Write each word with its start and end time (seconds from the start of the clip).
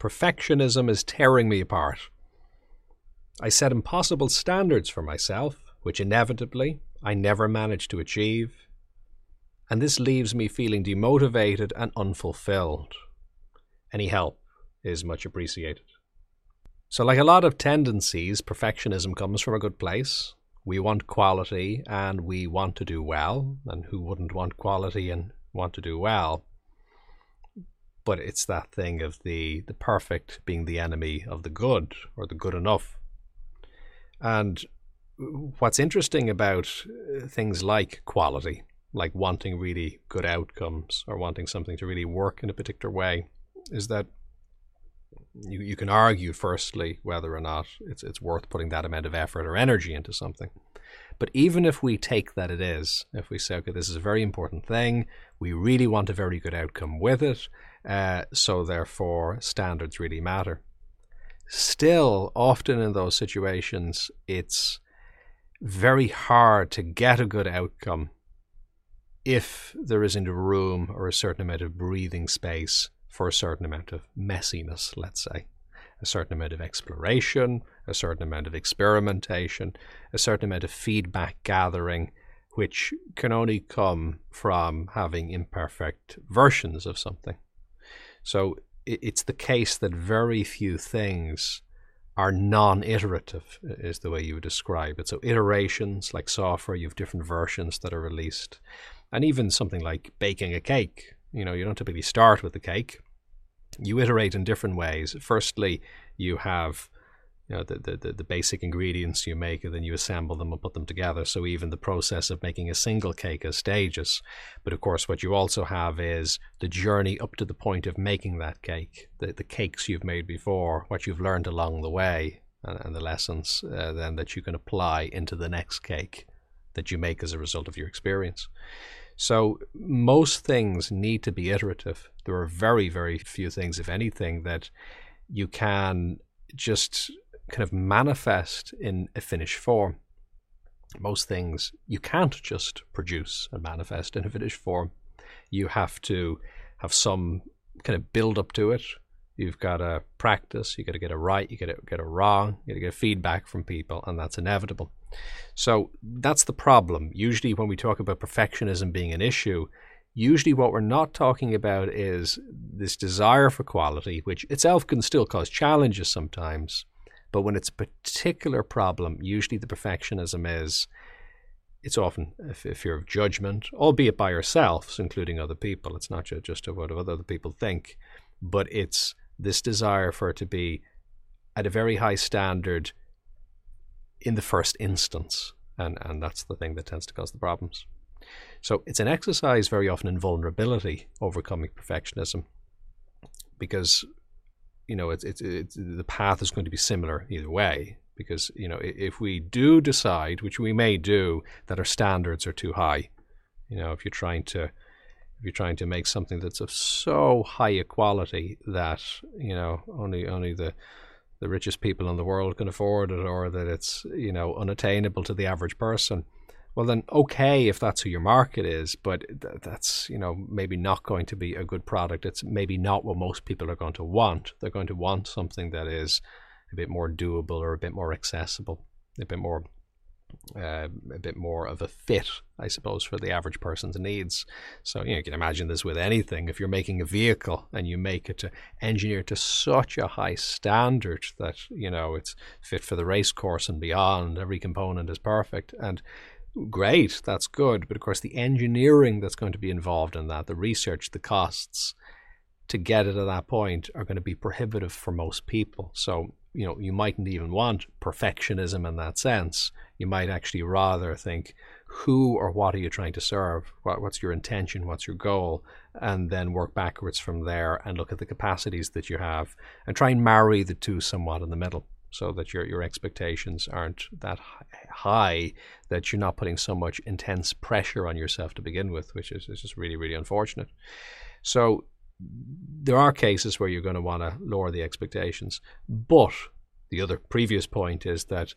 Perfectionism 0.00 0.88
is 0.88 1.04
tearing 1.04 1.48
me 1.48 1.60
apart. 1.60 1.98
I 3.42 3.50
set 3.50 3.70
impossible 3.70 4.30
standards 4.30 4.88
for 4.88 5.02
myself, 5.02 5.56
which 5.82 6.00
inevitably 6.00 6.80
I 7.02 7.12
never 7.12 7.48
manage 7.48 7.86
to 7.88 8.00
achieve, 8.00 8.54
and 9.68 9.80
this 9.80 10.00
leaves 10.00 10.34
me 10.34 10.48
feeling 10.48 10.82
demotivated 10.82 11.72
and 11.76 11.92
unfulfilled. 11.96 12.94
Any 13.92 14.08
help 14.08 14.40
is 14.82 15.04
much 15.04 15.26
appreciated. 15.26 15.84
So, 16.88 17.04
like 17.04 17.18
a 17.18 17.24
lot 17.24 17.44
of 17.44 17.58
tendencies, 17.58 18.40
perfectionism 18.40 19.14
comes 19.14 19.40
from 19.42 19.54
a 19.54 19.60
good 19.60 19.78
place. 19.78 20.34
We 20.64 20.80
want 20.80 21.06
quality 21.06 21.84
and 21.86 22.22
we 22.22 22.46
want 22.46 22.74
to 22.76 22.84
do 22.84 23.02
well. 23.02 23.58
And 23.66 23.84
who 23.84 24.00
wouldn't 24.00 24.34
want 24.34 24.56
quality 24.56 25.10
and 25.10 25.32
want 25.52 25.72
to 25.74 25.80
do 25.80 25.98
well? 25.98 26.44
But 28.10 28.18
it's 28.18 28.44
that 28.46 28.72
thing 28.72 29.02
of 29.02 29.20
the, 29.22 29.62
the 29.68 29.74
perfect 29.74 30.40
being 30.44 30.64
the 30.64 30.80
enemy 30.80 31.24
of 31.28 31.44
the 31.44 31.48
good 31.48 31.94
or 32.16 32.26
the 32.26 32.34
good 32.34 32.54
enough. 32.54 32.98
And 34.20 34.60
what's 35.60 35.78
interesting 35.78 36.28
about 36.28 36.66
uh, 36.88 37.28
things 37.28 37.62
like 37.62 38.02
quality, 38.06 38.64
like 38.92 39.14
wanting 39.14 39.60
really 39.60 40.00
good 40.08 40.26
outcomes 40.26 41.04
or 41.06 41.18
wanting 41.18 41.46
something 41.46 41.76
to 41.76 41.86
really 41.86 42.04
work 42.04 42.42
in 42.42 42.50
a 42.50 42.58
particular 42.60 42.92
way, 42.92 43.28
is 43.70 43.86
that 43.86 44.06
you, 45.34 45.60
you 45.60 45.76
can 45.76 45.88
argue 45.88 46.32
firstly 46.32 46.98
whether 47.04 47.32
or 47.32 47.40
not 47.40 47.66
it's 47.90 48.02
it's 48.02 48.20
worth 48.20 48.48
putting 48.48 48.70
that 48.70 48.84
amount 48.84 49.06
of 49.06 49.14
effort 49.14 49.46
or 49.46 49.56
energy 49.56 49.94
into 49.94 50.12
something. 50.12 50.50
But 51.20 51.30
even 51.32 51.64
if 51.64 51.80
we 51.80 51.96
take 51.96 52.34
that 52.34 52.50
it 52.50 52.60
is, 52.60 53.06
if 53.12 53.30
we 53.30 53.38
say, 53.38 53.54
okay, 53.58 53.70
this 53.70 53.88
is 53.88 53.94
a 53.94 54.00
very 54.10 54.22
important 54.22 54.66
thing, 54.66 55.06
we 55.38 55.52
really 55.52 55.86
want 55.86 56.10
a 56.10 56.12
very 56.24 56.40
good 56.40 56.54
outcome 56.54 56.98
with 56.98 57.22
it, 57.22 57.48
uh, 57.86 58.24
so 58.32 58.64
therefore 58.64 59.38
standards 59.40 60.00
really 60.00 60.20
matter. 60.20 60.60
Still, 61.48 62.30
often 62.36 62.80
in 62.80 62.92
those 62.92 63.16
situations, 63.16 64.10
it's 64.26 64.78
very 65.60 66.08
hard 66.08 66.70
to 66.72 66.82
get 66.82 67.20
a 67.20 67.26
good 67.26 67.48
outcome 67.48 68.10
if 69.24 69.74
there 69.82 70.02
isn't 70.02 70.28
a 70.28 70.32
room 70.32 70.90
or 70.94 71.06
a 71.06 71.12
certain 71.12 71.42
amount 71.42 71.60
of 71.62 71.76
breathing 71.76 72.28
space 72.28 72.88
for 73.08 73.28
a 73.28 73.32
certain 73.32 73.66
amount 73.66 73.92
of 73.92 74.02
messiness, 74.16 74.96
let's 74.96 75.24
say, 75.24 75.46
a 76.00 76.06
certain 76.06 76.34
amount 76.34 76.52
of 76.52 76.60
exploration, 76.60 77.62
a 77.86 77.92
certain 77.92 78.22
amount 78.22 78.46
of 78.46 78.54
experimentation, 78.54 79.74
a 80.12 80.18
certain 80.18 80.48
amount 80.48 80.64
of 80.64 80.70
feedback 80.70 81.36
gathering, 81.44 82.12
which 82.54 82.94
can 83.16 83.32
only 83.32 83.60
come 83.60 84.20
from 84.30 84.88
having 84.94 85.30
imperfect 85.30 86.18
versions 86.28 86.86
of 86.86 86.98
something. 86.98 87.36
So 88.30 88.54
it's 88.86 89.24
the 89.24 89.32
case 89.32 89.76
that 89.78 89.92
very 89.92 90.44
few 90.44 90.78
things 90.78 91.62
are 92.16 92.30
non-iterative 92.30 93.58
is 93.62 93.98
the 93.98 94.10
way 94.10 94.22
you 94.22 94.34
would 94.34 94.44
describe 94.44 95.00
it. 95.00 95.08
So 95.08 95.18
iterations 95.24 96.14
like 96.14 96.28
software, 96.28 96.76
you 96.76 96.86
have 96.86 96.94
different 96.94 97.26
versions 97.26 97.80
that 97.80 97.92
are 97.92 98.00
released. 98.00 98.60
And 99.10 99.24
even 99.24 99.50
something 99.50 99.80
like 99.80 100.12
baking 100.20 100.54
a 100.54 100.60
cake, 100.60 101.16
you 101.32 101.44
know, 101.44 101.54
you 101.54 101.64
don't 101.64 101.76
typically 101.76 102.02
start 102.02 102.44
with 102.44 102.52
the 102.52 102.60
cake. 102.60 103.00
You 103.80 103.98
iterate 103.98 104.36
in 104.36 104.44
different 104.44 104.76
ways. 104.76 105.16
Firstly, 105.20 105.82
you 106.16 106.36
have 106.36 106.88
know, 107.56 107.64
the, 107.64 107.96
the, 107.96 108.12
the 108.12 108.24
basic 108.24 108.62
ingredients 108.62 109.26
you 109.26 109.34
make 109.34 109.64
and 109.64 109.74
then 109.74 109.82
you 109.82 109.94
assemble 109.94 110.36
them 110.36 110.52
and 110.52 110.62
put 110.62 110.74
them 110.74 110.86
together. 110.86 111.24
So 111.24 111.46
even 111.46 111.70
the 111.70 111.76
process 111.76 112.30
of 112.30 112.42
making 112.42 112.70
a 112.70 112.74
single 112.74 113.12
cake 113.12 113.42
has 113.44 113.56
stages. 113.56 114.22
But 114.64 114.72
of 114.72 114.80
course, 114.80 115.08
what 115.08 115.22
you 115.22 115.34
also 115.34 115.64
have 115.64 115.98
is 115.98 116.38
the 116.60 116.68
journey 116.68 117.18
up 117.18 117.36
to 117.36 117.44
the 117.44 117.54
point 117.54 117.86
of 117.86 117.98
making 117.98 118.38
that 118.38 118.62
cake, 118.62 119.08
the, 119.18 119.32
the 119.32 119.44
cakes 119.44 119.88
you've 119.88 120.04
made 120.04 120.26
before, 120.26 120.84
what 120.88 121.06
you've 121.06 121.20
learned 121.20 121.46
along 121.46 121.82
the 121.82 121.90
way, 121.90 122.42
and, 122.62 122.78
and 122.80 122.94
the 122.94 123.00
lessons 123.00 123.64
uh, 123.64 123.92
then 123.92 124.16
that 124.16 124.36
you 124.36 124.42
can 124.42 124.54
apply 124.54 125.08
into 125.12 125.36
the 125.36 125.48
next 125.48 125.80
cake 125.80 126.26
that 126.74 126.90
you 126.90 126.98
make 126.98 127.22
as 127.22 127.32
a 127.32 127.38
result 127.38 127.68
of 127.68 127.76
your 127.76 127.88
experience. 127.88 128.48
So 129.16 129.58
most 129.74 130.46
things 130.46 130.90
need 130.90 131.22
to 131.24 131.32
be 131.32 131.50
iterative. 131.50 132.08
There 132.24 132.36
are 132.36 132.46
very, 132.46 132.88
very 132.88 133.18
few 133.18 133.50
things, 133.50 133.78
if 133.78 133.88
anything, 133.88 134.44
that 134.44 134.70
you 135.28 135.46
can 135.46 136.18
just 136.54 137.10
kind 137.50 137.62
of 137.62 137.72
manifest 137.72 138.74
in 138.80 139.08
a 139.14 139.20
finished 139.20 139.58
form. 139.58 139.96
Most 140.98 141.28
things 141.28 141.72
you 141.86 141.98
can't 141.98 142.42
just 142.42 142.82
produce 142.92 143.48
and 143.52 143.62
manifest 143.62 144.16
in 144.16 144.24
a 144.24 144.30
finished 144.30 144.60
form. 144.60 144.90
You 145.50 145.68
have 145.68 146.00
to 146.02 146.40
have 146.78 146.92
some 146.92 147.42
kind 147.84 147.96
of 147.96 148.12
build 148.12 148.38
up 148.38 148.52
to 148.52 148.72
it. 148.72 148.82
You've 149.36 149.58
got 149.58 149.78
to 149.78 150.02
practice. 150.18 150.76
You 150.76 150.84
got 150.84 150.92
to 150.92 150.98
get 150.98 151.10
it 151.10 151.16
right. 151.16 151.50
You 151.50 151.56
got 151.56 151.66
to 151.66 151.76
get 151.88 152.00
it 152.00 152.04
wrong. 152.04 152.58
You 152.66 152.74
got 152.74 152.76
to 152.76 152.86
get 152.86 152.94
feedback 152.94 153.46
from 153.46 153.64
people, 153.64 154.04
and 154.06 154.18
that's 154.18 154.38
inevitable. 154.38 154.90
So 155.54 155.90
that's 156.02 156.44
the 156.44 156.52
problem. 156.52 157.10
Usually, 157.14 157.54
when 157.54 157.68
we 157.68 157.76
talk 157.76 158.00
about 158.00 158.20
perfectionism 158.20 158.92
being 158.92 159.12
an 159.12 159.22
issue, 159.22 159.66
usually 160.14 160.52
what 160.52 160.72
we're 160.72 160.80
not 160.80 161.14
talking 161.14 161.54
about 161.54 161.88
is 161.88 162.38
this 162.52 162.96
desire 162.96 163.50
for 163.50 163.64
quality, 163.64 164.20
which 164.24 164.44
itself 164.50 164.86
can 164.86 165.00
still 165.02 165.24
cause 165.24 165.48
challenges 165.48 166.08
sometimes. 166.08 166.84
But 167.32 167.42
when 167.42 167.56
it's 167.56 167.68
a 167.68 167.72
particular 167.72 168.62
problem, 168.62 169.18
usually 169.20 169.58
the 169.58 169.66
perfectionism 169.66 170.46
is 170.46 170.88
it's 171.82 171.96
often 171.98 172.32
a 172.48 172.54
fear 172.54 172.94
of 172.94 173.06
judgment, 173.06 173.68
albeit 173.72 174.16
by 174.16 174.34
ourselves, 174.34 174.98
including 174.98 175.38
other 175.38 175.54
people. 175.54 175.96
It's 175.96 176.10
not 176.10 176.30
just 176.42 176.68
of 176.68 176.76
what 176.76 176.90
other 176.90 177.22
people 177.22 177.52
think, 177.52 177.96
but 178.42 178.66
it's 178.70 179.14
this 179.38 179.62
desire 179.62 180.12
for 180.12 180.30
it 180.30 180.36
to 180.36 180.46
be 180.46 180.82
at 181.56 181.66
a 181.66 181.70
very 181.70 181.96
high 181.96 182.16
standard 182.16 182.92
in 184.20 184.34
the 184.34 184.42
first 184.42 184.76
instance. 184.78 185.54
And, 185.78 185.96
and 186.02 186.22
that's 186.22 186.44
the 186.44 186.56
thing 186.56 186.74
that 186.74 186.86
tends 186.86 187.06
to 187.06 187.14
cause 187.14 187.32
the 187.32 187.38
problems. 187.38 187.86
So 188.60 188.82
it's 188.86 189.00
an 189.00 189.08
exercise 189.08 189.68
very 189.68 189.88
often 189.88 190.08
in 190.08 190.18
vulnerability, 190.18 191.08
overcoming 191.22 191.70
perfectionism, 191.70 192.44
because 193.58 194.04
you 194.90 194.96
know 194.96 195.10
it's, 195.10 195.22
it's, 195.22 195.40
it's 195.40 195.76
the 195.76 196.04
path 196.04 196.42
is 196.42 196.50
going 196.50 196.64
to 196.64 196.70
be 196.70 196.76
similar 196.76 197.24
either 197.30 197.48
way. 197.48 197.96
Because 198.16 198.50
you 198.56 198.68
know 198.68 198.78
if 198.82 199.20
we 199.20 199.38
do 199.40 199.80
decide, 199.80 200.42
which 200.42 200.58
we 200.58 200.72
may 200.72 200.96
do, 200.96 201.42
that 201.68 201.78
our 201.78 201.84
standards 201.84 202.44
are 202.46 202.52
too 202.52 202.72
high, 202.72 203.08
you 203.68 203.76
know 203.78 203.92
if 203.92 204.04
you're 204.04 204.10
trying 204.10 204.42
to 204.54 204.64
if 204.64 205.44
you're 205.44 205.52
trying 205.52 205.76
to 205.76 205.86
make 205.86 206.06
something 206.06 206.40
that's 206.40 206.60
of 206.60 206.70
so 206.70 207.44
high 207.46 207.70
a 207.70 207.84
quality 207.84 208.58
that 208.66 209.00
you 209.38 209.54
know 209.54 209.80
only 209.88 210.26
only 210.26 210.52
the 210.52 210.74
the 211.38 211.48
richest 211.48 211.80
people 211.80 212.10
in 212.10 212.16
the 212.16 212.24
world 212.24 212.58
can 212.58 212.68
afford 212.68 213.10
it 213.10 213.24
or 213.24 213.48
that 213.48 213.66
it's 213.66 214.04
you 214.14 214.32
know 214.32 214.54
unattainable 214.56 215.22
to 215.22 215.32
the 215.32 215.46
average 215.46 215.78
person 215.78 216.24
well 216.74 216.86
then 216.86 217.02
okay 217.12 217.68
if 217.68 217.78
that's 217.78 218.02
who 218.02 218.10
your 218.10 218.20
market 218.20 218.64
is 218.64 218.96
but 218.96 219.22
th- 219.28 219.60
that's 219.62 220.08
you 220.08 220.18
know 220.18 220.34
maybe 220.48 220.76
not 220.76 221.02
going 221.02 221.26
to 221.26 221.36
be 221.36 221.54
a 221.54 221.64
good 221.64 221.84
product 221.84 222.24
it's 222.24 222.44
maybe 222.44 222.78
not 222.78 223.04
what 223.04 223.16
most 223.16 223.44
people 223.44 223.70
are 223.70 223.76
going 223.76 223.92
to 223.92 224.04
want 224.04 224.52
they're 224.60 224.70
going 224.70 224.86
to 224.86 224.94
want 224.94 225.26
something 225.26 225.70
that 225.70 225.86
is 225.86 226.20
a 226.72 226.76
bit 226.76 226.88
more 226.88 227.10
doable 227.10 227.60
or 227.60 227.72
a 227.72 227.78
bit 227.78 227.92
more 227.92 228.12
accessible 228.12 228.84
a 229.20 229.26
bit 229.26 229.38
more 229.38 229.64
uh, 230.56 230.88
a 231.14 231.18
bit 231.18 231.36
more 231.36 231.66
of 231.66 231.82
a 231.82 231.88
fit, 231.88 232.28
I 232.58 232.68
suppose, 232.68 233.04
for 233.04 233.18
the 233.18 233.30
average 233.30 233.60
person's 233.60 233.98
needs. 233.98 234.46
So 234.82 235.00
you, 235.00 235.10
know, 235.10 235.16
you 235.18 235.22
can 235.22 235.34
imagine 235.34 235.68
this 235.68 235.84
with 235.84 235.96
anything. 235.96 236.48
If 236.48 236.58
you're 236.58 236.68
making 236.68 237.00
a 237.00 237.04
vehicle 237.04 237.68
and 237.72 237.86
you 237.86 237.98
make 237.98 238.28
it 238.28 238.38
to 238.38 238.50
engineer 238.80 239.22
to 239.24 239.36
such 239.36 239.98
a 239.98 240.06
high 240.06 240.34
standard 240.34 241.24
that 241.38 241.56
you 241.70 241.90
know 241.90 242.14
it's 242.14 242.34
fit 242.60 242.82
for 242.82 242.96
the 242.96 243.06
race 243.06 243.32
course 243.32 243.68
and 243.68 243.80
beyond, 243.80 244.38
every 244.38 244.58
component 244.58 245.10
is 245.10 245.18
perfect, 245.18 245.74
and 245.80 246.02
great, 246.70 247.20
that's 247.24 247.46
good. 247.46 247.88
But 247.88 247.96
of 247.96 248.00
course, 248.00 248.20
the 248.20 248.36
engineering 248.36 249.20
that's 249.20 249.34
going 249.34 249.52
to 249.52 249.58
be 249.58 249.70
involved 249.70 250.16
in 250.16 250.26
that, 250.28 250.46
the 250.46 250.54
research, 250.54 251.10
the 251.10 251.18
costs 251.18 251.94
to 252.68 252.78
get 252.78 253.06
it 253.06 253.14
to 253.14 253.24
that 253.24 253.48
point 253.48 253.90
are 253.94 254.04
going 254.04 254.16
to 254.16 254.22
be 254.22 254.34
prohibitive 254.34 254.92
for 254.92 255.10
most 255.10 255.46
people. 255.46 255.90
So 255.94 256.34
you 256.52 256.66
know 256.66 256.78
you 256.78 256.92
mightn't 256.92 257.28
even 257.28 257.50
want 257.50 257.86
perfectionism 258.00 258.86
in 258.88 258.96
that 258.96 259.18
sense. 259.18 259.72
You 259.98 260.06
might 260.06 260.30
actually 260.30 260.62
rather 260.62 261.14
think 261.14 261.54
who 261.86 262.36
or 262.36 262.50
what 262.50 262.74
are 262.74 262.78
you 262.78 262.90
trying 262.90 263.12
to 263.14 263.20
serve? 263.20 263.72
What, 263.82 264.00
what's 264.00 264.22
your 264.22 264.32
intention? 264.32 264.86
What's 264.86 265.06
your 265.06 265.16
goal? 265.16 265.64
And 265.94 266.30
then 266.30 266.52
work 266.52 266.74
backwards 266.74 267.18
from 267.18 267.44
there 267.44 267.80
and 267.84 267.98
look 267.98 268.12
at 268.12 268.18
the 268.18 268.26
capacities 268.26 268.90
that 268.90 269.10
you 269.10 269.18
have 269.18 269.54
and 269.86 269.96
try 269.96 270.10
and 270.10 270.22
marry 270.22 270.62
the 270.62 270.74
two 270.74 271.00
somewhat 271.00 271.42
in 271.42 271.50
the 271.50 271.56
middle 271.56 271.86
so 272.10 272.32
that 272.32 272.52
your 272.52 272.64
your 272.64 272.82
expectations 272.82 273.68
aren't 273.68 274.06
that 274.20 274.38
high 274.90 275.52
that 275.88 276.12
you're 276.12 276.20
not 276.20 276.36
putting 276.36 276.56
so 276.56 276.74
much 276.74 277.00
intense 277.00 277.52
pressure 277.52 278.06
on 278.06 278.16
yourself 278.16 278.54
to 278.54 278.62
begin 278.62 278.90
with 278.90 279.14
which 279.14 279.32
is, 279.32 279.48
is 279.48 279.62
just 279.62 279.76
really 279.76 279.96
really 279.96 280.14
unfortunate 280.14 280.68
so 281.42 281.84
there 282.82 282.96
are 282.96 283.12
cases 283.12 283.58
where 283.58 283.68
you're 283.68 283.80
going 283.80 283.94
to 283.94 284.00
want 284.00 284.22
to 284.22 284.36
lower 284.40 284.70
the 284.70 284.82
expectations. 284.82 285.60
But 285.88 286.32
the 286.90 287.00
other 287.00 287.18
previous 287.18 287.66
point 287.66 288.06
is 288.06 288.24
that 288.24 288.54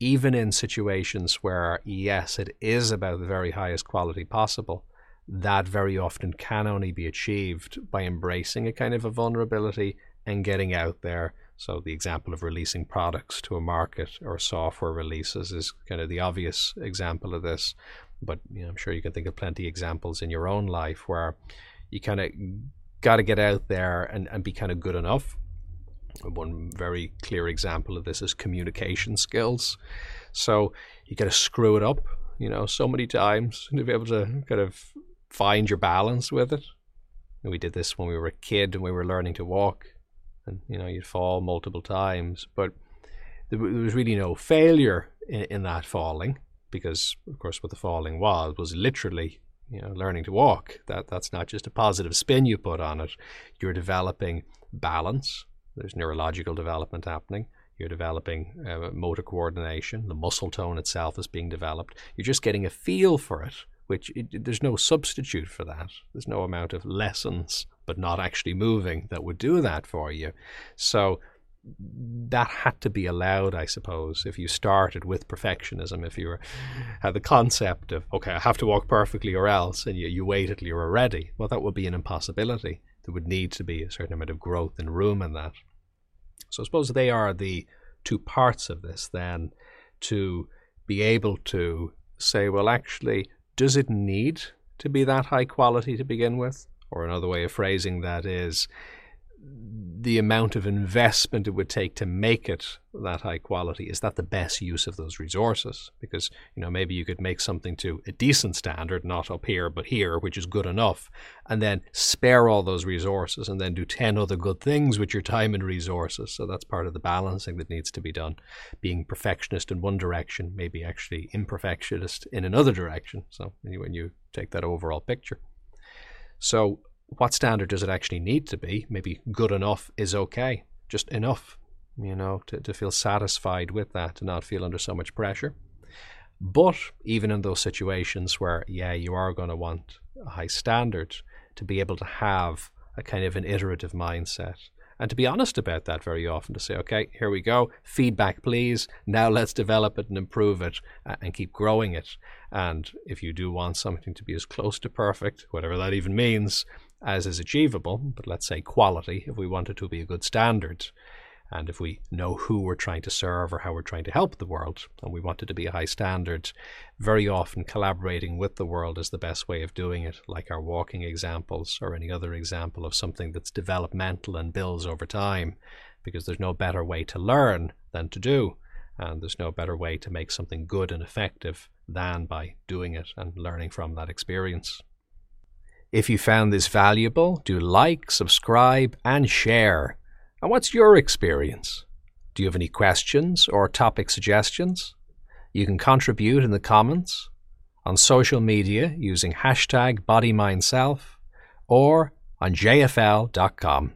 even 0.00 0.34
in 0.34 0.52
situations 0.52 1.36
where, 1.36 1.80
yes, 1.84 2.38
it 2.38 2.56
is 2.60 2.90
about 2.90 3.20
the 3.20 3.26
very 3.26 3.52
highest 3.52 3.86
quality 3.86 4.24
possible, 4.24 4.84
that 5.28 5.68
very 5.68 5.96
often 5.96 6.32
can 6.32 6.66
only 6.66 6.90
be 6.90 7.06
achieved 7.06 7.78
by 7.90 8.02
embracing 8.02 8.66
a 8.66 8.72
kind 8.72 8.94
of 8.94 9.04
a 9.04 9.10
vulnerability 9.10 9.96
and 10.26 10.44
getting 10.44 10.74
out 10.74 11.02
there. 11.02 11.34
So 11.64 11.80
the 11.80 11.92
example 11.92 12.34
of 12.34 12.42
releasing 12.42 12.84
products 12.84 13.40
to 13.42 13.54
a 13.54 13.60
market 13.60 14.18
or 14.20 14.36
software 14.36 14.92
releases 14.92 15.52
is 15.52 15.72
kind 15.88 16.00
of 16.00 16.08
the 16.08 16.18
obvious 16.18 16.74
example 16.76 17.36
of 17.36 17.42
this. 17.42 17.76
But 18.20 18.40
you 18.52 18.64
know, 18.64 18.70
I'm 18.70 18.76
sure 18.76 18.92
you 18.92 19.00
can 19.00 19.12
think 19.12 19.28
of 19.28 19.36
plenty 19.36 19.62
of 19.62 19.68
examples 19.68 20.22
in 20.22 20.28
your 20.28 20.48
own 20.48 20.66
life 20.66 21.08
where 21.08 21.36
you 21.88 22.00
kind 22.00 22.18
of 22.18 22.32
got 23.00 23.18
to 23.18 23.22
get 23.22 23.38
out 23.38 23.68
there 23.68 24.02
and, 24.02 24.28
and 24.32 24.42
be 24.42 24.50
kind 24.50 24.72
of 24.72 24.80
good 24.80 24.96
enough. 24.96 25.36
One 26.24 26.72
very 26.76 27.12
clear 27.22 27.46
example 27.46 27.96
of 27.96 28.02
this 28.02 28.22
is 28.22 28.34
communication 28.34 29.16
skills. 29.16 29.78
So 30.32 30.72
you 31.06 31.14
got 31.14 31.26
to 31.26 31.30
screw 31.30 31.76
it 31.76 31.84
up, 31.84 32.00
you 32.38 32.48
know, 32.48 32.66
so 32.66 32.88
many 32.88 33.06
times 33.06 33.68
to 33.72 33.84
be 33.84 33.92
able 33.92 34.06
to 34.06 34.42
kind 34.48 34.60
of 34.60 34.92
find 35.30 35.70
your 35.70 35.78
balance 35.78 36.32
with 36.32 36.52
it. 36.52 36.64
And 37.44 37.52
we 37.52 37.58
did 37.58 37.72
this 37.72 37.96
when 37.96 38.08
we 38.08 38.18
were 38.18 38.26
a 38.26 38.32
kid 38.32 38.74
and 38.74 38.82
we 38.82 38.90
were 38.90 39.06
learning 39.06 39.34
to 39.34 39.44
walk, 39.44 39.91
and 40.46 40.60
you 40.68 40.78
know, 40.78 40.86
you'd 40.86 41.06
fall 41.06 41.40
multiple 41.40 41.82
times, 41.82 42.46
but 42.54 42.72
there 43.50 43.58
was 43.58 43.94
really 43.94 44.16
no 44.16 44.34
failure 44.34 45.10
in, 45.28 45.44
in 45.44 45.62
that 45.62 45.84
falling 45.84 46.38
because, 46.70 47.16
of 47.28 47.38
course, 47.38 47.62
what 47.62 47.70
the 47.70 47.76
falling 47.76 48.18
was 48.18 48.54
was 48.56 48.74
literally 48.74 49.40
you 49.70 49.80
know 49.80 49.92
learning 49.94 50.24
to 50.24 50.32
walk. 50.32 50.80
That 50.86 51.08
that's 51.08 51.32
not 51.32 51.46
just 51.46 51.66
a 51.66 51.70
positive 51.70 52.16
spin 52.16 52.46
you 52.46 52.58
put 52.58 52.80
on 52.80 53.00
it. 53.00 53.12
You're 53.60 53.72
developing 53.72 54.42
balance. 54.72 55.44
There's 55.76 55.96
neurological 55.96 56.54
development 56.54 57.04
happening. 57.04 57.46
You're 57.78 57.88
developing 57.88 58.64
uh, 58.68 58.90
motor 58.92 59.22
coordination. 59.22 60.06
The 60.06 60.14
muscle 60.14 60.50
tone 60.50 60.78
itself 60.78 61.18
is 61.18 61.26
being 61.26 61.48
developed. 61.48 61.96
You're 62.16 62.24
just 62.24 62.42
getting 62.42 62.66
a 62.66 62.70
feel 62.70 63.18
for 63.18 63.42
it 63.42 63.64
which 63.92 64.10
it, 64.16 64.44
there's 64.44 64.62
no 64.62 64.74
substitute 64.74 65.48
for 65.48 65.64
that. 65.64 65.90
There's 66.14 66.26
no 66.26 66.42
amount 66.44 66.72
of 66.72 66.84
lessons, 66.86 67.66
but 67.86 67.98
not 67.98 68.20
actually 68.20 68.54
moving, 68.54 69.08
that 69.10 69.24
would 69.24 69.38
do 69.38 69.60
that 69.60 69.86
for 69.86 70.10
you. 70.12 70.32
So 70.76 71.20
that 72.28 72.48
had 72.48 72.80
to 72.80 72.90
be 72.90 73.06
allowed, 73.06 73.54
I 73.54 73.66
suppose, 73.66 74.24
if 74.26 74.38
you 74.38 74.48
started 74.48 75.04
with 75.04 75.28
perfectionism, 75.28 76.04
if 76.04 76.18
you 76.18 76.28
were, 76.28 76.40
had 77.00 77.14
the 77.14 77.20
concept 77.20 77.92
of, 77.92 78.04
okay, 78.12 78.32
I 78.32 78.40
have 78.40 78.58
to 78.58 78.66
walk 78.66 78.88
perfectly 78.88 79.34
or 79.34 79.46
else, 79.46 79.86
and 79.86 79.96
you, 79.96 80.08
you 80.08 80.24
wait 80.24 80.50
until 80.50 80.66
you're 80.66 80.90
ready, 80.90 81.30
well, 81.38 81.48
that 81.48 81.62
would 81.62 81.74
be 81.74 81.86
an 81.86 81.94
impossibility. 81.94 82.80
There 83.04 83.12
would 83.12 83.28
need 83.28 83.52
to 83.52 83.64
be 83.64 83.82
a 83.82 83.90
certain 83.90 84.12
amount 84.12 84.30
of 84.30 84.40
growth 84.40 84.78
and 84.78 84.94
room 84.94 85.22
in 85.22 85.34
that. 85.34 85.52
So 86.50 86.62
I 86.62 86.64
suppose 86.64 86.88
they 86.88 87.10
are 87.10 87.32
the 87.32 87.66
two 88.04 88.18
parts 88.18 88.68
of 88.68 88.82
this 88.82 89.08
then 89.12 89.52
to 90.00 90.48
be 90.86 91.00
able 91.00 91.36
to 91.44 91.92
say, 92.18 92.48
well, 92.48 92.68
actually, 92.68 93.28
does 93.56 93.76
it 93.76 93.88
need 93.88 94.42
to 94.78 94.88
be 94.88 95.04
that 95.04 95.26
high 95.26 95.44
quality 95.44 95.96
to 95.96 96.04
begin 96.04 96.38
with? 96.38 96.66
Or 96.92 97.04
another 97.04 97.26
way 97.26 97.42
of 97.42 97.52
phrasing 97.52 98.02
that 98.02 98.26
is 98.26 98.68
the 100.02 100.18
amount 100.18 100.56
of 100.56 100.66
investment 100.66 101.46
it 101.46 101.52
would 101.52 101.68
take 101.68 101.94
to 101.94 102.06
make 102.06 102.48
it 102.48 102.78
that 102.92 103.22
high 103.22 103.38
quality 103.38 103.84
is 103.84 104.00
that 104.00 104.16
the 104.16 104.22
best 104.22 104.60
use 104.60 104.86
of 104.86 104.96
those 104.96 105.18
resources? 105.18 105.90
Because 106.00 106.30
you 106.54 106.60
know 106.60 106.70
maybe 106.70 106.94
you 106.94 107.04
could 107.04 107.20
make 107.20 107.40
something 107.40 107.76
to 107.76 108.00
a 108.06 108.12
decent 108.12 108.54
standard 108.56 109.04
not 109.04 109.30
up 109.30 109.46
here 109.46 109.70
but 109.70 109.86
here 109.86 110.18
which 110.18 110.36
is 110.36 110.46
good 110.46 110.66
enough 110.66 111.10
and 111.46 111.62
then 111.62 111.80
spare 111.92 112.48
all 112.48 112.62
those 112.62 112.84
resources 112.84 113.48
and 113.48 113.60
then 113.60 113.74
do 113.74 113.84
10 113.84 114.18
other 114.18 114.36
good 114.36 114.60
things 114.60 114.98
with 114.98 115.14
your 115.14 115.22
time 115.22 115.54
and 115.54 115.64
resources. 115.64 116.32
So 116.32 116.46
that's 116.46 116.64
part 116.64 116.86
of 116.86 116.92
the 116.92 117.00
balancing 117.00 117.56
that 117.56 117.70
needs 117.70 117.90
to 117.92 118.00
be 118.00 118.12
done. 118.12 118.36
Being 118.80 119.04
perfectionist 119.04 119.70
in 119.70 119.80
one 119.80 119.98
direction 119.98 120.52
maybe 120.54 120.84
actually 120.84 121.30
imperfectionist 121.34 122.26
in 122.32 122.44
another 122.44 122.72
direction. 122.72 123.24
So 123.30 123.54
when 123.62 123.94
you 123.94 124.10
take 124.32 124.50
that 124.50 124.64
overall 124.64 125.00
picture 125.00 125.40
so 126.42 126.80
what 127.06 127.32
standard 127.32 127.68
does 127.68 127.84
it 127.84 127.88
actually 127.88 128.18
need 128.18 128.48
to 128.48 128.56
be? 128.56 128.84
Maybe 128.90 129.20
good 129.30 129.52
enough 129.52 129.92
is 129.96 130.12
okay, 130.12 130.64
just 130.88 131.08
enough, 131.10 131.56
you 131.96 132.16
know, 132.16 132.42
to, 132.48 132.60
to 132.60 132.74
feel 132.74 132.90
satisfied 132.90 133.70
with 133.70 133.92
that, 133.92 134.16
to 134.16 134.24
not 134.24 134.42
feel 134.42 134.64
under 134.64 134.76
so 134.78 134.92
much 134.92 135.14
pressure. 135.14 135.54
But 136.40 136.74
even 137.04 137.30
in 137.30 137.42
those 137.42 137.60
situations 137.60 138.40
where, 138.40 138.64
yeah, 138.66 138.92
you 138.92 139.14
are 139.14 139.32
going 139.32 139.50
to 139.50 139.56
want 139.56 140.00
a 140.26 140.30
high 140.30 140.48
standard, 140.48 141.14
to 141.54 141.64
be 141.64 141.78
able 141.78 141.96
to 141.96 142.04
have 142.04 142.72
a 142.96 143.04
kind 143.04 143.24
of 143.24 143.36
an 143.36 143.44
iterative 143.44 143.92
mindset. 143.92 144.56
And 145.02 145.10
to 145.10 145.16
be 145.16 145.26
honest 145.26 145.58
about 145.58 145.84
that 145.86 146.04
very 146.04 146.28
often, 146.28 146.54
to 146.54 146.60
say, 146.60 146.76
okay, 146.76 147.08
here 147.18 147.28
we 147.28 147.40
go, 147.40 147.72
feedback, 147.82 148.40
please. 148.40 148.86
Now 149.04 149.28
let's 149.28 149.52
develop 149.52 149.98
it 149.98 150.08
and 150.08 150.16
improve 150.16 150.62
it 150.62 150.78
uh, 151.04 151.16
and 151.20 151.34
keep 151.34 151.52
growing 151.52 151.92
it. 151.92 152.16
And 152.52 152.88
if 153.04 153.20
you 153.20 153.32
do 153.32 153.50
want 153.50 153.76
something 153.76 154.14
to 154.14 154.22
be 154.22 154.32
as 154.32 154.46
close 154.46 154.78
to 154.78 154.88
perfect, 154.88 155.46
whatever 155.50 155.76
that 155.76 155.92
even 155.92 156.14
means, 156.14 156.64
as 157.04 157.26
is 157.26 157.40
achievable, 157.40 157.98
but 157.98 158.28
let's 158.28 158.46
say 158.46 158.60
quality, 158.60 159.24
if 159.26 159.36
we 159.36 159.48
want 159.48 159.68
it 159.68 159.76
to 159.78 159.88
be 159.88 160.00
a 160.00 160.06
good 160.06 160.22
standard, 160.22 160.86
and 161.52 161.68
if 161.68 161.78
we 161.78 162.00
know 162.10 162.34
who 162.34 162.60
we're 162.60 162.74
trying 162.74 163.02
to 163.02 163.10
serve 163.10 163.52
or 163.52 163.58
how 163.58 163.72
we're 163.72 163.82
trying 163.82 164.04
to 164.04 164.10
help 164.10 164.38
the 164.38 164.46
world, 164.46 164.86
and 165.02 165.12
we 165.12 165.20
want 165.20 165.42
it 165.42 165.46
to 165.46 165.54
be 165.54 165.66
a 165.66 165.72
high 165.72 165.84
standard, 165.84 166.50
very 166.98 167.28
often 167.28 167.62
collaborating 167.62 168.38
with 168.38 168.56
the 168.56 168.66
world 168.66 168.98
is 168.98 169.10
the 169.10 169.18
best 169.18 169.48
way 169.48 169.62
of 169.62 169.74
doing 169.74 170.02
it, 170.02 170.20
like 170.26 170.50
our 170.50 170.60
walking 170.60 171.02
examples 171.02 171.78
or 171.82 171.94
any 171.94 172.10
other 172.10 172.32
example 172.32 172.84
of 172.84 172.94
something 172.94 173.32
that's 173.32 173.50
developmental 173.50 174.36
and 174.36 174.52
builds 174.52 174.86
over 174.86 175.06
time, 175.06 175.54
because 176.02 176.26
there's 176.26 176.40
no 176.40 176.52
better 176.52 176.84
way 176.84 177.04
to 177.04 177.18
learn 177.18 177.72
than 177.92 178.08
to 178.08 178.18
do. 178.18 178.56
And 178.98 179.22
there's 179.22 179.38
no 179.38 179.50
better 179.50 179.76
way 179.76 179.96
to 179.98 180.10
make 180.10 180.30
something 180.30 180.66
good 180.66 180.92
and 180.92 181.02
effective 181.02 181.68
than 181.88 182.26
by 182.26 182.54
doing 182.66 182.94
it 182.94 183.08
and 183.16 183.32
learning 183.36 183.70
from 183.70 183.94
that 183.94 184.08
experience. 184.10 184.80
If 185.90 186.08
you 186.08 186.18
found 186.18 186.52
this 186.52 186.68
valuable, 186.68 187.42
do 187.44 187.58
like, 187.58 188.10
subscribe, 188.10 188.96
and 189.04 189.28
share. 189.28 189.98
And 190.42 190.50
what's 190.50 190.74
your 190.74 190.96
experience? 190.96 191.86
Do 192.34 192.42
you 192.42 192.48
have 192.48 192.56
any 192.56 192.66
questions 192.66 193.46
or 193.46 193.68
topic 193.68 194.10
suggestions? 194.10 194.96
You 195.52 195.64
can 195.66 195.78
contribute 195.78 196.42
in 196.42 196.50
the 196.50 196.58
comments, 196.58 197.28
on 197.84 197.96
social 197.96 198.40
media 198.40 198.94
using 198.98 199.32
hashtag 199.32 200.00
BodyMindSelf, 200.00 201.00
or 201.68 202.12
on 202.40 202.54
jfl.com. 202.54 203.92